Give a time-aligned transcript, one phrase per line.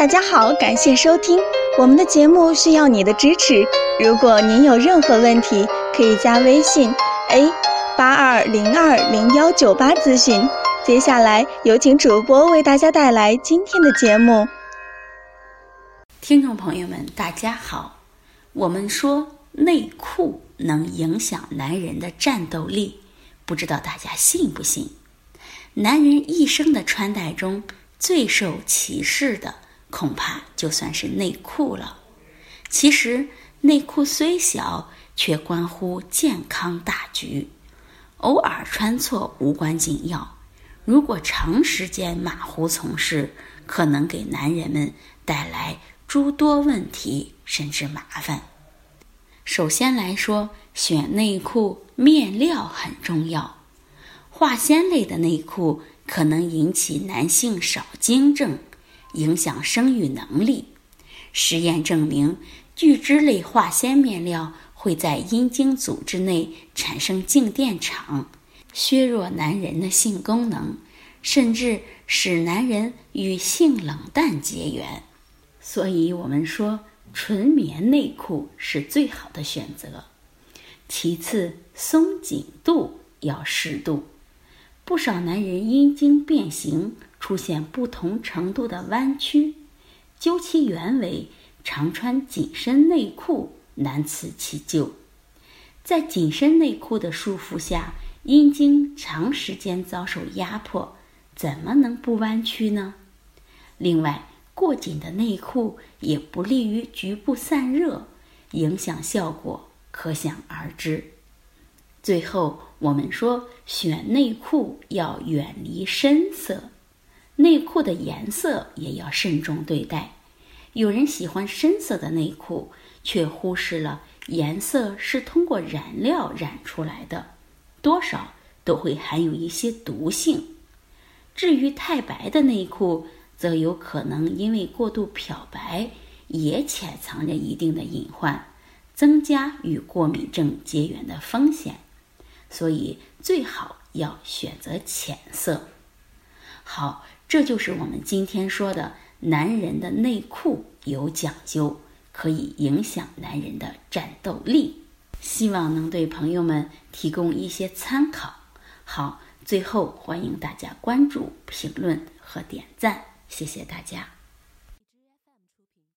[0.00, 1.38] 大家好，感谢收听
[1.76, 3.62] 我们的节目，需要你的支持。
[4.02, 6.90] 如果您有任何问题，可以加微信
[7.28, 7.52] a
[7.98, 10.48] 八二零二零幺九八咨询。
[10.86, 14.48] 接下来有请主播为大家带来今天的节目。
[16.22, 17.98] 听众朋友们，大家好。
[18.54, 23.00] 我们说内裤能影响男人的战斗力，
[23.44, 24.92] 不知道大家信不信？
[25.74, 27.62] 男人一生的穿戴中
[27.98, 29.56] 最受歧视的。
[29.90, 31.98] 恐怕就算是内裤了。
[32.68, 33.28] 其实
[33.62, 37.50] 内裤虽小，却关乎健康大局。
[38.18, 40.36] 偶尔穿错无关紧要，
[40.84, 43.34] 如果长时间马虎从事，
[43.66, 44.92] 可能给男人们
[45.24, 48.42] 带来诸多问题，甚至麻烦。
[49.44, 53.56] 首先来说，选内裤面料很重要。
[54.30, 58.58] 化纤类的内裤可能引起男性少精症。
[59.14, 60.66] 影响生育能力。
[61.32, 62.36] 实验证明，
[62.74, 68.30] 聚酯类化纤面料会在阴茎组织内产生静电场，
[68.72, 70.76] 削弱男人的性功能，
[71.22, 75.04] 甚至使男人与性冷淡结缘。
[75.60, 76.80] 所以，我们说
[77.12, 80.04] 纯棉内裤是最好的选择。
[80.88, 84.04] 其次，松紧度要适度。
[84.84, 86.96] 不少男人阴茎变形。
[87.20, 89.54] 出现不同程度的弯曲，
[90.18, 91.28] 究其原委，
[91.62, 94.92] 常穿紧身内裤难辞其咎。
[95.84, 100.96] 在紧身内裤的束缚下，阴茎长时间遭受压迫，
[101.36, 102.94] 怎么能不弯曲呢？
[103.78, 108.06] 另外，过紧的内裤也不利于局部散热，
[108.52, 111.12] 影响效果可想而知。
[112.02, 116.70] 最后，我们说选内裤要远离深色。
[117.40, 120.12] 内裤的颜色也要慎重对待。
[120.74, 122.70] 有人喜欢深色的内裤，
[123.02, 127.30] 却忽视了颜色是通过染料染出来的，
[127.80, 130.54] 多少都会含有一些毒性。
[131.34, 133.06] 至于太白的内裤，
[133.38, 135.90] 则有可能因为过度漂白，
[136.28, 138.52] 也潜藏着一定的隐患，
[138.94, 141.76] 增加与过敏症结缘的风险。
[142.50, 145.68] 所以最好要选择浅色。
[146.62, 147.06] 好。
[147.30, 151.80] 这就是我们今天说的，男人的内裤有讲究，
[152.10, 154.82] 可以影响男人的战斗力。
[155.20, 158.34] 希望能对朋友们提供一些参考。
[158.84, 164.08] 好，最后欢迎大家关注、评论和点赞，谢谢大家。